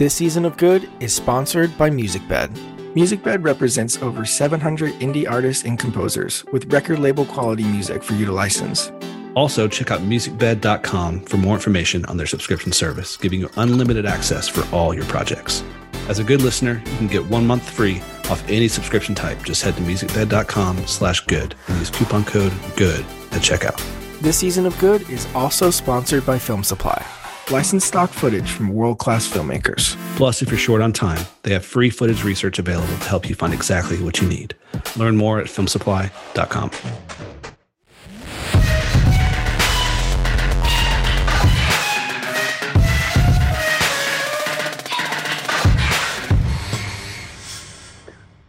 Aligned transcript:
This 0.00 0.14
season 0.14 0.46
of 0.46 0.56
Good 0.56 0.88
is 0.98 1.14
sponsored 1.14 1.76
by 1.76 1.90
MusicBed. 1.90 2.48
MusicBed 2.94 3.44
represents 3.44 4.00
over 4.00 4.24
700 4.24 4.94
indie 4.94 5.30
artists 5.30 5.66
and 5.66 5.78
composers 5.78 6.42
with 6.52 6.72
record 6.72 7.00
label 7.00 7.26
quality 7.26 7.64
music 7.64 8.02
for 8.02 8.14
you 8.14 8.24
to 8.24 8.32
license. 8.32 8.90
Also, 9.34 9.68
check 9.68 9.90
out 9.90 10.00
musicbed.com 10.00 11.20
for 11.26 11.36
more 11.36 11.54
information 11.54 12.06
on 12.06 12.16
their 12.16 12.26
subscription 12.26 12.72
service, 12.72 13.18
giving 13.18 13.40
you 13.40 13.50
unlimited 13.58 14.06
access 14.06 14.48
for 14.48 14.64
all 14.74 14.94
your 14.94 15.04
projects. 15.04 15.62
As 16.08 16.18
a 16.18 16.24
good 16.24 16.40
listener, 16.40 16.82
you 16.82 16.96
can 16.96 17.06
get 17.06 17.26
one 17.26 17.46
month 17.46 17.68
free 17.68 18.00
off 18.30 18.42
any 18.48 18.68
subscription 18.68 19.14
type. 19.14 19.42
Just 19.42 19.62
head 19.62 19.74
to 19.74 19.82
musicbed.com 19.82 20.86
slash 20.86 21.20
good 21.26 21.54
and 21.68 21.78
use 21.78 21.90
coupon 21.90 22.24
code 22.24 22.54
GOOD 22.74 23.04
at 23.32 23.42
checkout. 23.42 23.78
This 24.22 24.38
season 24.38 24.64
of 24.64 24.78
Good 24.78 25.10
is 25.10 25.28
also 25.34 25.68
sponsored 25.68 26.24
by 26.24 26.38
Film 26.38 26.64
Supply. 26.64 27.04
Licensed 27.50 27.88
stock 27.88 28.10
footage 28.10 28.52
from 28.52 28.68
world 28.68 28.98
class 28.98 29.28
filmmakers. 29.28 29.96
Plus, 30.14 30.40
if 30.40 30.50
you're 30.50 30.58
short 30.58 30.80
on 30.80 30.92
time, 30.92 31.26
they 31.42 31.52
have 31.52 31.64
free 31.64 31.90
footage 31.90 32.22
research 32.22 32.60
available 32.60 32.96
to 32.98 33.08
help 33.08 33.28
you 33.28 33.34
find 33.34 33.52
exactly 33.52 34.00
what 34.00 34.20
you 34.20 34.28
need. 34.28 34.54
Learn 34.96 35.16
more 35.16 35.40
at 35.40 35.46
filmsupply.com. 35.46 36.70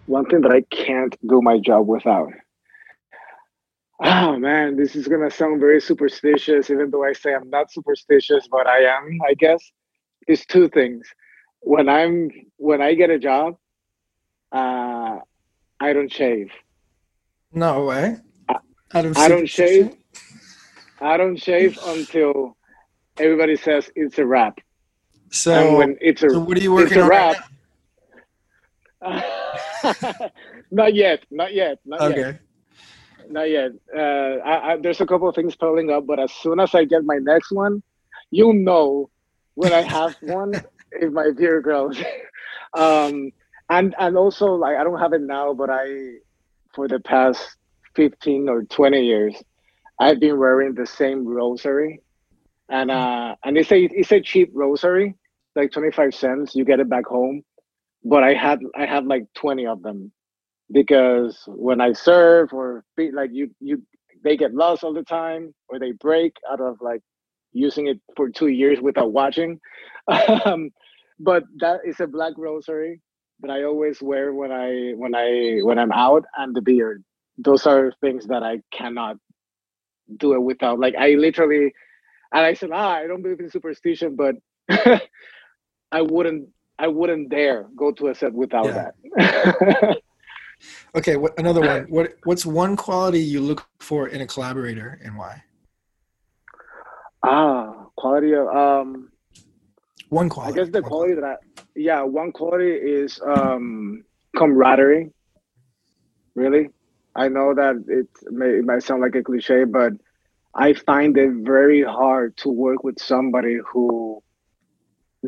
one 0.06 0.26
thing 0.26 0.42
that 0.42 0.52
I 0.52 0.62
can't 0.70 1.18
do 1.28 1.42
my 1.42 1.58
job 1.58 1.88
without. 1.88 2.34
Oh 4.04 4.36
man, 4.38 4.78
this 4.78 4.96
is 4.96 5.08
gonna 5.08 5.30
sound 5.30 5.60
very 5.60 5.80
superstitious, 5.80 6.72
even 6.72 6.90
though 6.90 7.04
I 7.04 7.14
say 7.14 7.36
I'm 7.36 7.50
not 7.50 7.72
superstitious, 7.72 8.48
but 8.50 8.66
I 8.66 8.80
am, 8.80 9.20
I 9.28 9.36
guess. 9.36 9.72
Is 10.28 10.46
two 10.46 10.70
things. 10.70 11.08
When 11.60 11.88
I'm 11.88 12.30
when 12.58 12.82
I 12.82 12.96
get 12.96 13.10
a 13.12 13.20
job, 13.20 13.58
uh, 14.52 15.18
I 15.80 15.94
don't 15.94 16.12
shave. 16.12 16.52
No 17.54 17.86
way. 17.86 18.18
I, 18.50 18.58
I 19.16 19.28
don't 19.28 19.48
shave. 19.48 19.96
I 21.00 21.18
don't 21.18 21.38
shave 21.38 21.78
until 21.86 22.58
everybody 23.20 23.56
says 23.56 23.92
it's 23.96 24.18
a 24.18 24.26
wrap. 24.26 24.60
So 25.30 25.54
and 25.54 25.78
when 25.78 25.98
it's 26.02 26.24
a 26.24 26.30
so 26.32 26.40
what 26.40 26.58
are 26.58 26.62
you 26.62 26.74
working 26.74 27.02
on? 27.02 27.08
Wrap, 27.08 27.38
right 27.38 27.46
not 30.72 30.94
yet. 30.94 31.24
Not 31.32 31.54
yet. 31.54 31.80
Not 31.86 32.02
okay. 32.02 32.20
Yet. 32.20 32.42
Not 33.32 33.50
yet. 33.50 33.72
Uh, 33.96 34.44
I, 34.44 34.74
I, 34.74 34.78
there's 34.78 35.00
a 35.00 35.06
couple 35.06 35.30
of 35.30 35.36
things 35.36 35.56
piling 35.56 35.90
up, 35.90 36.06
but 36.06 36.20
as 36.20 36.34
soon 36.34 36.60
as 36.60 36.76
I 36.76 36.84
get 36.84 37.06
my 37.06 37.18
next 37.18 37.52
one, 37.52 37.82
you'll 38.30 38.54
know 38.54 39.10
when 39.56 39.72
I 39.72 39.82
have 39.82 40.16
one 40.22 40.62
if 40.92 41.14
my 41.14 41.32
beard 41.32 41.64
grows. 41.64 41.98
um, 42.74 43.32
and 43.70 43.96
and 43.98 44.18
also 44.18 44.48
like 44.48 44.76
I 44.76 44.84
don't 44.84 45.00
have 45.00 45.14
it 45.14 45.22
now, 45.22 45.54
but 45.54 45.70
I 45.70 46.16
for 46.76 46.90
the 46.90 47.00
past 47.00 47.56
15 47.96 48.50
or 48.50 48.64
20 48.64 49.02
years, 49.02 49.36
I've 49.98 50.20
been 50.20 50.38
wearing 50.38 50.74
the 50.74 50.86
same 50.86 51.26
rosary, 51.26 52.02
and 52.68 52.92
uh, 52.92 53.36
and 53.46 53.58
it's 53.58 53.72
a 53.72 53.84
it's 53.84 54.12
a 54.12 54.20
cheap 54.20 54.52
rosary, 54.54 55.16
like 55.56 55.72
25 55.72 56.14
cents. 56.14 56.54
You 56.54 56.66
get 56.66 56.82
it 56.82 56.90
back 56.90 57.06
home, 57.06 57.44
but 58.04 58.24
I 58.24 58.34
had 58.34 58.60
I 58.76 58.86
had 58.86 59.06
like 59.06 59.24
20 59.36 59.68
of 59.68 59.82
them 59.84 60.12
because 60.72 61.44
when 61.48 61.82
I 61.82 61.94
serve 61.94 62.54
or 62.54 62.84
like 62.98 63.32
you 63.34 63.52
you 63.60 63.82
they 64.24 64.38
get 64.38 64.54
lost 64.54 64.84
all 64.84 64.94
the 64.94 65.04
time 65.04 65.54
or 65.68 65.80
they 65.80 65.92
break 65.94 66.36
out 66.52 66.62
of 66.62 66.78
like 66.82 67.02
using 67.54 67.88
it 67.88 68.00
for 68.16 68.30
two 68.30 68.48
years 68.48 68.80
without 68.80 69.12
watching. 69.12 69.60
um, 70.46 70.70
but 71.20 71.44
that 71.58 71.82
is 71.86 72.00
a 72.00 72.08
black 72.08 72.34
rosary 72.38 73.02
that 73.42 73.52
I 73.52 73.64
always 73.64 74.02
wear 74.02 74.34
when 74.34 74.52
I 74.52 74.92
when 74.96 75.16
I 75.16 75.60
when 75.64 75.80
I'm 75.80 75.92
out 75.92 76.26
and 76.38 76.56
the 76.56 76.62
beard. 76.62 77.04
Those 77.38 77.66
are 77.66 77.92
things 78.02 78.28
that 78.28 78.44
I 78.44 78.60
cannot 78.72 79.18
do 80.18 80.34
it 80.34 80.42
without. 80.42 80.80
Like 80.80 80.96
I 80.96 81.12
literally 81.12 81.74
and 82.34 82.46
I 82.46 82.54
said, 82.54 82.70
ah, 82.72 82.94
I 82.94 83.08
don't 83.08 83.22
believe 83.22 83.40
in 83.40 83.50
superstition, 83.50 84.16
but 84.16 84.36
I 85.92 86.02
wouldn't 86.02 86.50
I 86.80 86.88
wouldn't 86.88 87.30
dare 87.30 87.68
go 87.76 87.92
to 87.92 88.08
a 88.08 88.16
set 88.16 88.34
without 88.34 88.66
yeah. 88.66 88.92
that. 89.18 89.98
okay, 90.96 91.16
what 91.16 91.38
another 91.40 91.62
one? 91.62 91.84
What 91.90 92.14
what's 92.24 92.46
one 92.46 92.76
quality 92.76 93.20
you 93.20 93.42
look 93.42 93.66
for 93.80 94.08
in 94.08 94.22
a 94.22 94.28
collaborator 94.28 95.00
and 95.04 95.18
why? 95.18 95.44
Ah, 97.24 97.86
quality 97.96 98.34
of 98.34 98.48
um 98.48 99.12
one 100.10 100.30
quality. 100.30 100.60
I 100.60 100.64
guess 100.64 100.74
the 100.74 100.82
quality, 100.82 101.16
that 101.16 101.24
I 101.24 101.36
yeah, 101.76 102.02
one 102.04 102.32
quality 102.32 102.72
is 102.72 103.20
um 103.22 104.04
camaraderie. 104.36 105.12
Really? 106.36 106.70
I 107.16 107.28
know 107.28 107.54
that 107.54 107.84
it 107.88 108.08
may 108.32 108.60
it 108.60 108.66
might 108.66 108.84
sound 108.84 109.02
like 109.02 109.16
a 109.16 109.24
cliche, 109.24 109.66
but 109.66 109.94
I 110.54 110.74
find 110.74 111.18
it 111.18 111.32
very 111.44 111.84
hard 111.84 112.36
to 112.38 112.50
work 112.50 112.84
with 112.84 113.00
somebody 113.00 113.60
who 113.72 114.22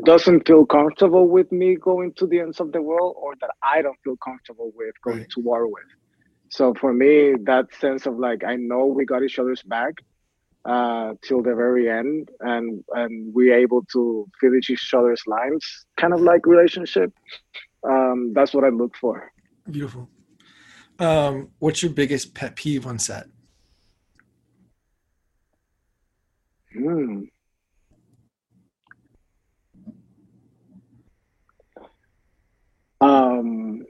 doesn't 0.02 0.48
feel 0.48 0.66
comfortable 0.66 1.28
with 1.28 1.52
me 1.52 1.76
going 1.76 2.14
to 2.14 2.26
the 2.26 2.40
ends 2.40 2.60
of 2.60 2.72
the 2.72 2.82
world 2.82 3.16
or 3.20 3.36
that 3.42 3.52
I 3.62 3.82
don't 3.82 3.98
feel 4.04 4.18
comfortable 4.18 4.72
with 4.76 4.96
going 5.04 5.20
right. 5.20 5.30
to 5.30 5.40
war 5.40 5.68
with. 5.68 5.84
So 6.50 6.74
for 6.74 6.94
me, 6.94 7.36
that 7.44 7.68
sense 7.80 8.06
of 8.06 8.18
like 8.18 8.44
I 8.44 8.56
know 8.56 8.86
we 8.86 9.06
got 9.06 9.24
each 9.24 9.40
other's 9.40 9.62
back 9.64 9.94
uh, 10.66 11.14
till 11.24 11.42
the 11.42 11.54
very 11.56 11.90
end, 11.90 12.30
and 12.40 12.84
and 12.94 13.34
we're 13.34 13.58
able 13.58 13.84
to 13.94 14.28
finish 14.40 14.70
each 14.70 14.94
other's 14.94 15.22
lines, 15.28 15.86
kind 15.98 16.14
of 16.14 16.22
like 16.22 16.46
relationship. 16.46 17.12
Um, 17.84 18.34
that's 18.34 18.54
what 18.54 18.64
I 18.64 18.70
look 18.70 18.96
for. 18.96 19.32
Beautiful. 19.70 20.10
Um, 21.00 21.50
what's 21.60 21.82
your 21.82 21.92
biggest 21.92 22.34
pet 22.34 22.56
peeve 22.56 22.86
on 22.86 23.00
set? 23.00 23.28
Hmm. 26.72 27.24
um 33.04 33.86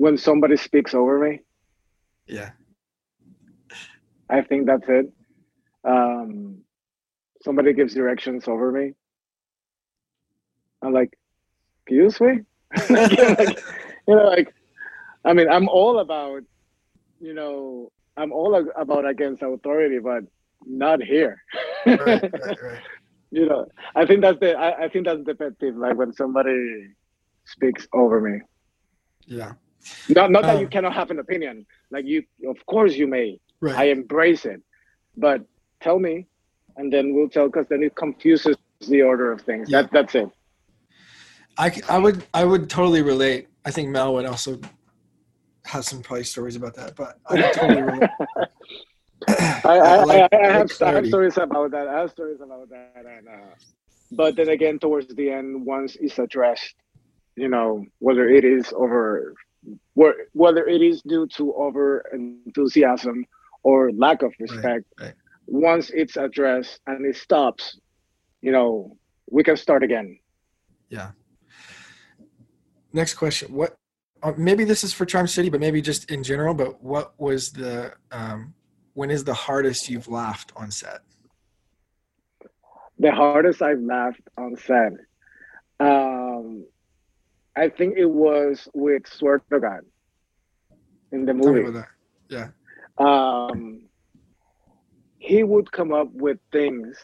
when 0.00 0.16
somebody 0.16 0.56
speaks 0.56 0.94
over 0.94 1.18
me 1.18 1.40
yeah 2.26 2.50
i 4.30 4.40
think 4.40 4.66
that's 4.66 4.88
it 4.88 5.06
um 5.84 6.58
somebody 7.42 7.72
gives 7.72 7.94
directions 7.94 8.48
over 8.48 8.72
me 8.72 8.92
i'm 10.82 10.92
like 10.92 11.12
excuse 11.82 12.18
me 12.20 12.32
like, 12.88 13.58
you 14.08 14.14
know 14.16 14.24
like 14.36 14.54
i 15.24 15.32
mean 15.32 15.48
i'm 15.50 15.68
all 15.68 15.98
about 15.98 16.42
you 17.20 17.34
know 17.34 17.90
i'm 18.16 18.32
all 18.32 18.54
about 18.76 19.04
against 19.06 19.42
authority 19.42 19.98
but 19.98 20.22
not 20.66 21.02
here 21.02 21.42
right, 21.86 21.98
right, 22.00 22.62
right. 22.62 22.80
you 23.30 23.44
know 23.46 23.66
i 23.94 24.06
think 24.06 24.22
that's 24.22 24.40
the 24.40 24.54
I, 24.54 24.84
I 24.84 24.88
think 24.88 25.04
that's 25.06 25.24
the 25.24 25.34
pet 25.34 25.58
peeve 25.58 25.76
like 25.76 25.96
when 25.96 26.12
somebody 26.12 26.88
speaks 27.50 27.86
over 27.92 28.20
me. 28.20 28.40
Yeah. 29.26 29.52
Not 30.08 30.30
not 30.30 30.42
that 30.42 30.56
um, 30.56 30.60
you 30.60 30.68
cannot 30.68 30.94
have 30.94 31.10
an 31.10 31.18
opinion. 31.18 31.66
Like 31.90 32.06
you, 32.06 32.22
of 32.46 32.64
course 32.66 32.94
you 32.94 33.06
may. 33.06 33.40
Right. 33.60 33.76
I 33.76 33.84
embrace 33.84 34.46
it, 34.46 34.62
but 35.16 35.44
tell 35.80 35.98
me, 35.98 36.26
and 36.76 36.92
then 36.92 37.14
we'll 37.14 37.28
tell 37.28 37.46
because 37.46 37.66
then 37.68 37.82
it 37.82 37.94
confuses 37.94 38.56
the 38.88 39.02
order 39.02 39.32
of 39.32 39.40
things. 39.42 39.70
Yeah. 39.70 39.82
That 39.82 39.92
that's 39.92 40.14
it. 40.14 40.28
I 41.58 41.72
I 41.88 41.98
would 41.98 42.24
I 42.32 42.44
would 42.44 42.70
totally 42.70 43.02
relate. 43.02 43.48
I 43.64 43.70
think 43.70 43.88
Mel 43.90 44.14
would 44.14 44.26
also 44.26 44.58
have 45.66 45.84
some 45.84 46.02
probably 46.02 46.24
stories 46.24 46.56
about 46.56 46.74
that, 46.74 46.96
but 46.96 47.18
I 47.26 47.34
would 47.34 47.52
totally 47.52 47.82
relate. 47.82 48.10
I, 49.28 49.60
I, 49.64 49.76
I, 49.76 50.04
like, 50.04 50.32
I, 50.32 50.46
have, 50.46 50.72
I 50.80 50.92
have 50.92 51.06
stories 51.06 51.36
about 51.36 51.72
that. 51.72 51.86
I 51.86 52.00
have 52.00 52.10
stories 52.10 52.40
about 52.40 52.70
that, 52.70 53.04
and 53.06 53.28
uh, 53.28 53.54
but 54.12 54.36
then 54.36 54.48
again, 54.48 54.78
towards 54.78 55.14
the 55.14 55.30
end, 55.30 55.66
once 55.66 55.96
it's 56.00 56.18
addressed, 56.18 56.74
you 57.36 57.48
know 57.48 57.84
whether 57.98 58.28
it 58.28 58.44
is 58.44 58.72
over 58.74 59.34
whether 59.94 60.66
it 60.66 60.82
is 60.82 61.02
due 61.02 61.26
to 61.26 61.54
over 61.54 62.04
enthusiasm 62.12 63.24
or 63.62 63.92
lack 63.92 64.22
of 64.22 64.32
respect 64.38 64.86
right, 64.98 65.06
right. 65.06 65.14
once 65.46 65.90
it's 65.90 66.16
addressed 66.16 66.80
and 66.86 67.04
it 67.04 67.16
stops 67.16 67.78
you 68.40 68.52
know 68.52 68.96
we 69.30 69.44
can 69.44 69.56
start 69.56 69.82
again. 69.82 70.18
Yeah. 70.88 71.12
Next 72.92 73.14
question. 73.14 73.52
What 73.52 73.76
uh, 74.22 74.32
maybe 74.36 74.64
this 74.64 74.82
is 74.84 74.92
for 74.92 75.06
charm 75.06 75.26
city 75.26 75.48
but 75.48 75.60
maybe 75.60 75.80
just 75.80 76.10
in 76.10 76.22
general 76.22 76.52
but 76.52 76.82
what 76.82 77.14
was 77.18 77.52
the 77.52 77.92
um, 78.10 78.54
when 78.94 79.10
is 79.10 79.24
the 79.24 79.34
hardest 79.34 79.88
you've 79.88 80.08
laughed 80.08 80.52
on 80.56 80.70
set? 80.70 81.00
The 82.98 83.12
hardest 83.12 83.62
i've 83.62 83.80
laughed 83.80 84.20
on 84.36 84.56
set 84.56 84.92
um, 85.80 86.66
I 87.56 87.68
think 87.68 87.94
it 87.96 88.10
was 88.10 88.68
with 88.74 89.06
Swear 89.06 89.42
to 89.52 89.60
God 89.60 89.80
in 91.12 91.26
the 91.26 91.34
movie. 91.34 91.78
Yeah. 92.28 92.48
Um, 92.98 93.88
he 95.18 95.42
would 95.42 95.70
come 95.70 95.92
up 95.92 96.12
with 96.12 96.38
things 96.52 96.96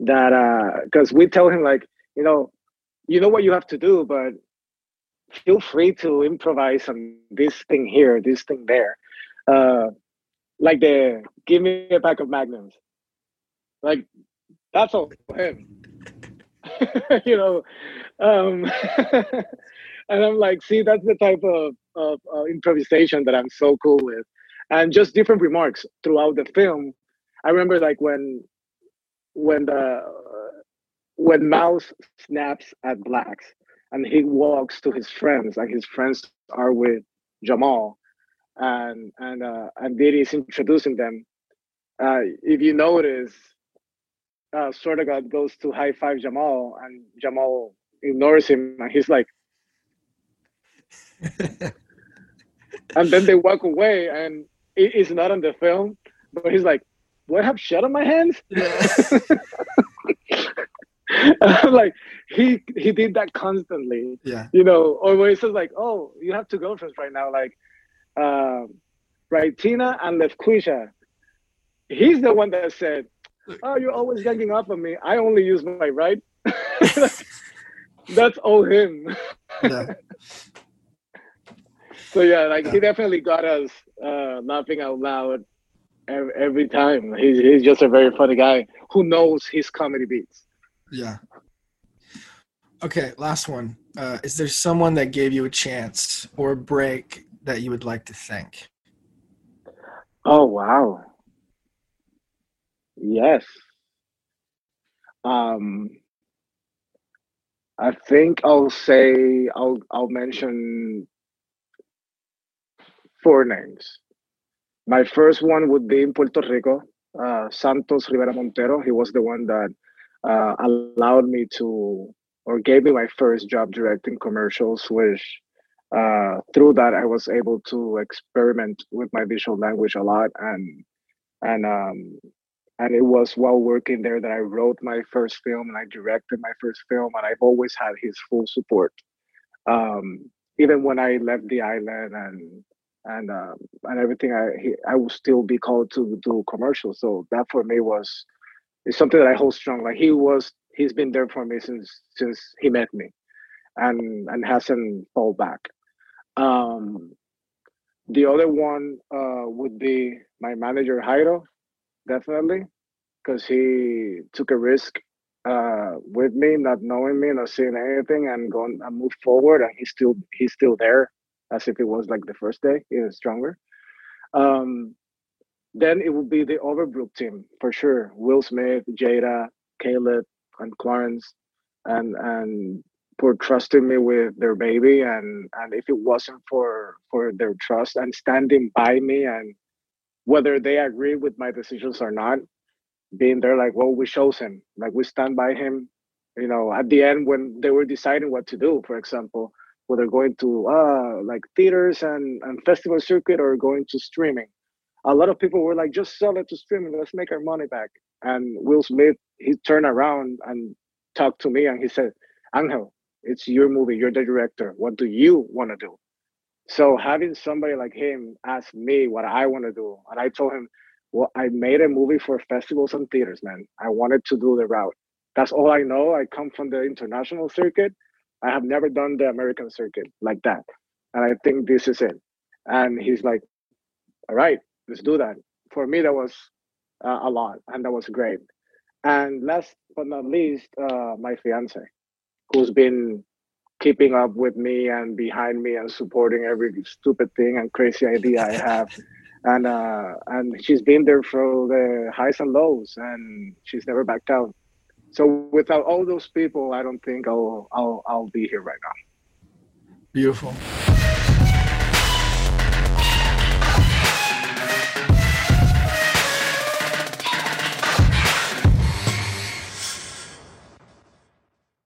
that, 0.00 0.82
because 0.84 1.12
uh, 1.12 1.16
we 1.16 1.26
tell 1.26 1.48
him 1.48 1.62
like, 1.62 1.86
you 2.14 2.22
know, 2.22 2.52
you 3.06 3.20
know 3.20 3.28
what 3.28 3.42
you 3.42 3.52
have 3.52 3.66
to 3.68 3.78
do, 3.78 4.04
but 4.04 4.34
feel 5.44 5.60
free 5.60 5.92
to 5.92 6.22
improvise 6.22 6.88
on 6.88 7.16
this 7.30 7.54
thing 7.68 7.86
here, 7.86 8.20
this 8.20 8.42
thing 8.42 8.64
there. 8.66 8.96
Uh, 9.46 9.88
like 10.58 10.80
the 10.80 11.22
give 11.46 11.62
me 11.62 11.88
a 11.90 12.00
pack 12.00 12.20
of 12.20 12.28
magnums. 12.28 12.74
Like 13.82 14.06
that's 14.72 14.94
all 14.94 15.12
for 15.26 15.36
him. 15.36 15.82
you 17.24 17.36
know, 17.36 17.62
um, 18.20 18.70
and 20.08 20.24
I'm 20.24 20.38
like, 20.38 20.62
see, 20.62 20.82
that's 20.82 21.04
the 21.04 21.16
type 21.16 21.42
of, 21.44 21.74
of 21.96 22.20
uh, 22.34 22.44
improvisation 22.44 23.24
that 23.24 23.34
I'm 23.34 23.48
so 23.50 23.76
cool 23.78 23.98
with, 24.02 24.26
and 24.70 24.92
just 24.92 25.14
different 25.14 25.42
remarks 25.42 25.84
throughout 26.02 26.36
the 26.36 26.44
film. 26.54 26.92
I 27.44 27.50
remember 27.50 27.78
like 27.80 28.00
when 28.00 28.42
when 29.34 29.66
the 29.66 30.00
when 31.16 31.48
Mouse 31.48 31.92
snaps 32.26 32.72
at 32.84 32.98
Blax 33.00 33.36
and 33.92 34.06
he 34.06 34.24
walks 34.24 34.80
to 34.82 34.90
his 34.90 35.08
friends, 35.08 35.56
and 35.56 35.72
his 35.72 35.84
friends 35.84 36.22
are 36.52 36.72
with 36.72 37.02
Jamal, 37.44 37.98
and 38.56 39.12
and 39.18 39.42
uh, 39.42 39.68
and 39.76 39.98
Diddy 39.98 40.20
is 40.22 40.34
introducing 40.34 40.96
them. 40.96 41.24
Uh, 42.02 42.20
if 42.42 42.60
you 42.60 42.74
notice, 42.74 43.32
uh, 44.54 44.72
God 45.04 45.30
goes 45.30 45.56
to 45.58 45.72
high 45.72 45.92
five 45.92 46.18
Jamal, 46.18 46.78
and 46.82 47.02
Jamal 47.20 47.74
ignores 48.02 48.46
him, 48.46 48.76
and 48.78 48.90
he's 48.90 49.08
like, 49.08 49.26
and 52.96 53.10
then 53.10 53.26
they 53.26 53.34
walk 53.34 53.62
away, 53.62 54.08
and 54.08 54.44
it 54.76 54.94
is 54.94 55.10
not 55.10 55.30
on 55.30 55.40
the 55.40 55.54
film, 55.58 55.96
but 56.32 56.52
he's 56.52 56.62
like, 56.62 56.82
"What 57.26 57.44
have 57.44 57.58
shit 57.58 57.84
on 57.84 57.92
my 57.92 58.04
hands?" 58.04 58.42
Yeah. 58.48 59.18
like 61.68 61.94
he 62.28 62.62
he 62.76 62.92
did 62.92 63.14
that 63.14 63.32
constantly. 63.32 64.18
Yeah. 64.24 64.48
You 64.52 64.64
know, 64.64 65.26
he 65.28 65.34
says 65.34 65.50
like, 65.50 65.72
"Oh, 65.76 66.12
you 66.20 66.32
have 66.32 66.48
two 66.48 66.58
girlfriends 66.58 66.96
right 66.98 67.12
now," 67.12 67.32
like, 67.32 67.56
um, 68.16 68.74
right, 69.30 69.56
Tina 69.56 69.98
and 70.02 70.20
Lefquisha. 70.20 70.90
He's 71.88 72.20
the 72.22 72.32
one 72.32 72.50
that 72.50 72.72
said, 72.72 73.06
"Oh, 73.62 73.76
you're 73.76 73.92
always 73.92 74.22
ganging 74.22 74.50
up 74.50 74.70
on 74.70 74.80
me. 74.80 74.96
I 75.02 75.16
only 75.16 75.44
use 75.44 75.62
my 75.64 75.88
right." 75.88 76.22
That's 78.08 78.38
all 78.38 78.64
him. 78.64 79.16
Yeah. 79.62 79.94
so 82.12 82.20
yeah, 82.20 82.42
like 82.42 82.66
yeah. 82.66 82.72
he 82.72 82.80
definitely 82.80 83.20
got 83.20 83.44
us 83.44 83.70
uh, 84.04 84.40
laughing 84.42 84.80
out 84.80 84.98
loud 84.98 85.44
every, 86.08 86.32
every 86.36 86.68
time. 86.68 87.14
He's 87.14 87.38
he's 87.38 87.62
just 87.62 87.82
a 87.82 87.88
very 87.88 88.14
funny 88.16 88.36
guy 88.36 88.66
who 88.90 89.04
knows 89.04 89.46
his 89.46 89.70
comedy 89.70 90.04
beats. 90.04 90.44
Yeah. 90.92 91.18
Okay, 92.82 93.12
last 93.16 93.48
one. 93.48 93.76
Uh, 93.96 94.18
is 94.22 94.36
there 94.36 94.48
someone 94.48 94.94
that 94.94 95.12
gave 95.12 95.32
you 95.32 95.46
a 95.46 95.50
chance 95.50 96.28
or 96.36 96.52
a 96.52 96.56
break 96.56 97.24
that 97.44 97.62
you 97.62 97.70
would 97.70 97.84
like 97.84 98.04
to 98.06 98.14
thank? 98.14 98.68
Oh 100.24 100.44
wow. 100.44 101.02
Yes. 102.96 103.46
Um 105.24 105.90
I 107.78 107.92
think 108.08 108.40
I'll 108.44 108.68
say 108.70 109.48
I'll 109.54 109.78
I'll 109.90 110.08
mention 110.08 111.06
four 113.22 113.44
names. 113.44 114.00
My 114.86 115.04
first 115.04 115.42
one 115.42 115.68
would 115.70 115.88
be 115.88 116.02
in 116.02 116.12
Puerto 116.14 116.40
Rico, 116.48 116.82
uh, 117.22 117.48
Santos 117.50 118.10
Rivera 118.10 118.32
Montero. 118.34 118.82
He 118.82 118.90
was 118.92 119.12
the 119.12 119.22
one 119.22 119.46
that 119.46 119.70
uh, 120.28 120.54
allowed 120.60 121.26
me 121.28 121.46
to 121.58 122.14
or 122.46 122.58
gave 122.60 122.82
me 122.84 122.92
my 122.92 123.06
first 123.18 123.48
job 123.48 123.72
directing 123.72 124.18
commercials 124.18 124.86
which 124.90 125.40
uh, 125.96 126.38
through 126.54 126.72
that 126.74 126.94
i 126.94 127.04
was 127.04 127.28
able 127.28 127.60
to 127.60 127.98
experiment 127.98 128.82
with 128.90 129.08
my 129.12 129.24
visual 129.26 129.56
language 129.58 129.94
a 129.94 130.02
lot 130.02 130.30
and 130.38 130.84
and 131.42 131.64
um, 131.66 132.18
and 132.78 132.94
it 132.94 133.02
was 133.02 133.36
while 133.36 133.58
working 133.58 134.02
there 134.02 134.20
that 134.20 134.30
i 134.30 134.38
wrote 134.38 134.78
my 134.82 135.00
first 135.10 135.38
film 135.44 135.68
and 135.68 135.78
i 135.78 135.84
directed 135.90 136.38
my 136.40 136.52
first 136.60 136.80
film 136.88 137.10
and 137.16 137.26
i've 137.26 137.40
always 137.40 137.74
had 137.78 137.92
his 138.00 138.16
full 138.28 138.44
support 138.46 138.92
um, 139.70 140.30
even 140.58 140.82
when 140.82 140.98
i 140.98 141.16
left 141.16 141.46
the 141.48 141.60
island 141.60 142.14
and 142.14 142.64
and 143.06 143.30
um, 143.30 143.56
and 143.84 143.98
everything 144.00 144.32
i 144.32 144.48
he, 144.60 144.74
i 144.88 144.94
will 144.94 145.10
still 145.10 145.42
be 145.42 145.58
called 145.58 145.90
to 145.90 146.18
do 146.22 146.42
commercials 146.48 147.00
so 147.00 147.26
that 147.30 147.44
for 147.50 147.62
me 147.64 147.80
was 147.80 148.24
it's 148.86 148.98
something 148.98 149.18
that 149.18 149.28
I 149.28 149.34
hold 149.34 149.54
strong. 149.54 149.82
Like 149.82 149.96
he 149.96 150.10
was, 150.10 150.52
he's 150.74 150.92
been 150.92 151.12
there 151.12 151.28
for 151.28 151.44
me 151.44 151.60
since 151.60 152.00
since 152.16 152.40
he 152.60 152.68
met 152.68 152.88
me, 152.92 153.10
and 153.76 154.28
and 154.28 154.44
hasn't 154.46 155.06
fall 155.14 155.32
back. 155.34 155.60
Um, 156.36 157.12
the 158.08 158.26
other 158.26 158.48
one 158.48 158.98
uh, 159.14 159.44
would 159.46 159.78
be 159.78 160.18
my 160.40 160.54
manager 160.54 161.00
Jairo, 161.04 161.44
definitely, 162.08 162.64
because 163.24 163.46
he 163.46 164.20
took 164.32 164.50
a 164.50 164.56
risk 164.56 164.98
uh, 165.48 165.92
with 166.04 166.32
me, 166.34 166.56
not 166.56 166.82
knowing 166.82 167.20
me, 167.20 167.28
not 167.32 167.48
seeing 167.48 167.76
anything, 167.76 168.28
and 168.28 168.50
going 168.50 168.80
and 168.82 168.96
move 168.96 169.12
forward, 169.22 169.62
and 169.62 169.72
he's 169.76 169.90
still 169.90 170.14
he's 170.34 170.52
still 170.52 170.76
there, 170.76 171.10
as 171.52 171.68
if 171.68 171.78
it 171.80 171.84
was 171.84 172.08
like 172.08 172.24
the 172.26 172.34
first 172.34 172.62
day, 172.62 172.82
even 172.90 173.12
stronger. 173.12 173.58
Um, 174.32 174.94
then 175.74 176.00
it 176.00 176.12
would 176.12 176.30
be 176.30 176.44
the 176.44 176.58
Overbrook 176.58 177.14
team 177.14 177.44
for 177.60 177.72
sure. 177.72 178.12
Will 178.14 178.42
Smith, 178.42 178.84
Jada, 178.98 179.48
Caleb, 179.82 180.24
and 180.60 180.76
Clarence, 180.78 181.34
and 181.84 182.14
and 182.16 182.84
for 183.20 183.34
trusting 183.34 183.86
me 183.86 183.98
with 183.98 184.38
their 184.38 184.54
baby. 184.54 185.02
And 185.02 185.48
and 185.54 185.74
if 185.74 185.88
it 185.88 185.98
wasn't 185.98 186.42
for 186.48 186.96
for 187.10 187.32
their 187.32 187.54
trust 187.60 187.96
and 187.96 188.14
standing 188.14 188.70
by 188.74 189.00
me, 189.00 189.24
and 189.24 189.54
whether 190.24 190.60
they 190.60 190.78
agree 190.78 191.16
with 191.16 191.38
my 191.38 191.52
decisions 191.52 192.00
or 192.02 192.10
not, 192.12 192.38
being 193.18 193.40
there 193.40 193.56
like, 193.56 193.72
well, 193.74 193.94
we 193.94 194.06
chose 194.06 194.38
him, 194.38 194.62
like 194.78 194.92
we 194.94 195.04
stand 195.04 195.36
by 195.36 195.54
him. 195.54 195.90
You 196.36 196.48
know, 196.48 196.72
at 196.72 196.88
the 196.90 197.02
end 197.02 197.26
when 197.26 197.60
they 197.62 197.70
were 197.70 197.84
deciding 197.86 198.30
what 198.30 198.46
to 198.48 198.58
do, 198.58 198.82
for 198.86 198.98
example, 198.98 199.52
whether 199.88 200.06
going 200.06 200.36
to 200.36 200.68
uh 200.68 201.22
like 201.24 201.42
theaters 201.56 202.02
and 202.02 202.42
and 202.44 202.60
festival 202.64 203.00
circuit 203.00 203.40
or 203.40 203.56
going 203.56 203.86
to 203.90 203.98
streaming 204.00 204.46
a 205.06 205.14
lot 205.16 205.30
of 205.30 205.40
people 205.40 205.62
were 205.62 205.76
like, 205.76 205.92
just 205.92 206.18
sell 206.18 206.38
it 206.38 206.48
to 206.50 206.58
streaming, 206.58 206.98
let's 206.98 207.14
make 207.14 207.32
our 207.32 207.40
money 207.40 207.66
back. 207.66 207.90
And 208.22 208.56
Will 208.60 208.84
Smith, 208.84 209.16
he 209.38 209.54
turned 209.66 209.86
around 209.86 210.40
and 210.46 210.76
talked 211.16 211.42
to 211.42 211.50
me 211.50 211.66
and 211.66 211.82
he 211.82 211.88
said, 211.88 212.12
Angel, 212.56 212.94
it's 213.24 213.48
your 213.48 213.68
movie, 213.70 213.96
you're 213.98 214.12
the 214.12 214.24
director. 214.24 214.74
What 214.78 214.96
do 214.96 215.06
you 215.06 215.46
want 215.50 215.72
to 215.72 215.76
do? 215.78 215.98
So 216.68 216.96
having 216.96 217.34
somebody 217.34 217.74
like 217.74 217.92
him 217.92 218.36
ask 218.46 218.72
me 218.74 219.06
what 219.06 219.24
I 219.24 219.46
want 219.46 219.64
to 219.64 219.72
do, 219.72 219.98
and 220.10 220.18
I 220.18 220.28
told 220.28 220.52
him, 220.52 220.68
well, 221.12 221.30
I 221.36 221.48
made 221.48 221.80
a 221.80 221.88
movie 221.88 222.18
for 222.18 222.40
festivals 222.48 222.94
and 222.94 223.08
theaters, 223.10 223.40
man. 223.42 223.66
I 223.78 223.88
wanted 223.90 224.24
to 224.26 224.36
do 224.36 224.56
the 224.58 224.66
route. 224.66 224.94
That's 225.36 225.52
all 225.52 225.70
I 225.70 225.82
know. 225.82 226.14
I 226.14 226.24
come 226.26 226.50
from 226.50 226.70
the 226.70 226.82
international 226.82 227.48
circuit. 227.48 227.92
I 228.42 228.50
have 228.50 228.64
never 228.64 228.88
done 228.88 229.16
the 229.16 229.28
American 229.28 229.70
circuit 229.70 230.06
like 230.20 230.42
that. 230.44 230.64
And 231.12 231.24
I 231.24 231.36
think 231.44 231.68
this 231.68 231.86
is 231.88 232.00
it. 232.00 232.20
And 232.66 233.00
he's 233.00 233.22
like, 233.22 233.42
all 234.28 234.34
right, 234.34 234.58
let's 234.88 235.02
do 235.02 235.18
that. 235.18 235.36
For 235.72 235.86
me, 235.86 236.02
that 236.02 236.14
was 236.14 236.34
uh, 237.04 237.20
a 237.22 237.30
lot, 237.30 237.58
and 237.68 237.84
that 237.84 237.90
was 237.90 238.06
great. 238.08 238.38
And 239.04 239.44
last 239.44 239.74
but 239.94 240.06
not 240.06 240.24
least, 240.24 240.68
uh, 240.80 241.14
my 241.18 241.36
fiance, 241.36 241.80
who's 242.52 242.70
been 242.70 243.24
keeping 243.84 244.14
up 244.14 244.34
with 244.34 244.56
me 244.56 244.88
and 244.88 245.14
behind 245.14 245.62
me 245.62 245.76
and 245.76 245.90
supporting 245.90 246.44
every 246.50 246.72
stupid 246.86 247.30
thing 247.36 247.58
and 247.58 247.70
crazy 247.74 248.06
idea 248.06 248.42
I 248.42 248.52
have. 248.52 248.88
and 249.44 249.66
uh, 249.66 250.14
and 250.26 250.64
she's 250.64 250.80
been 250.80 251.04
there 251.04 251.22
through 251.22 251.68
the 251.68 252.10
highs 252.10 252.40
and 252.40 252.50
lows, 252.52 252.94
and 252.96 253.54
she's 253.64 253.86
never 253.86 254.02
backed 254.02 254.30
out. 254.30 254.54
So 255.12 255.48
without 255.52 255.84
all 255.84 256.04
those 256.06 256.26
people, 256.28 256.72
I 256.72 256.82
don't 256.82 257.02
think 257.04 257.28
I'll 257.28 257.68
I'll 257.72 258.02
I'll 258.06 258.30
be 258.32 258.48
here 258.48 258.62
right 258.62 258.82
now. 258.82 258.96
Beautiful. 260.12 260.54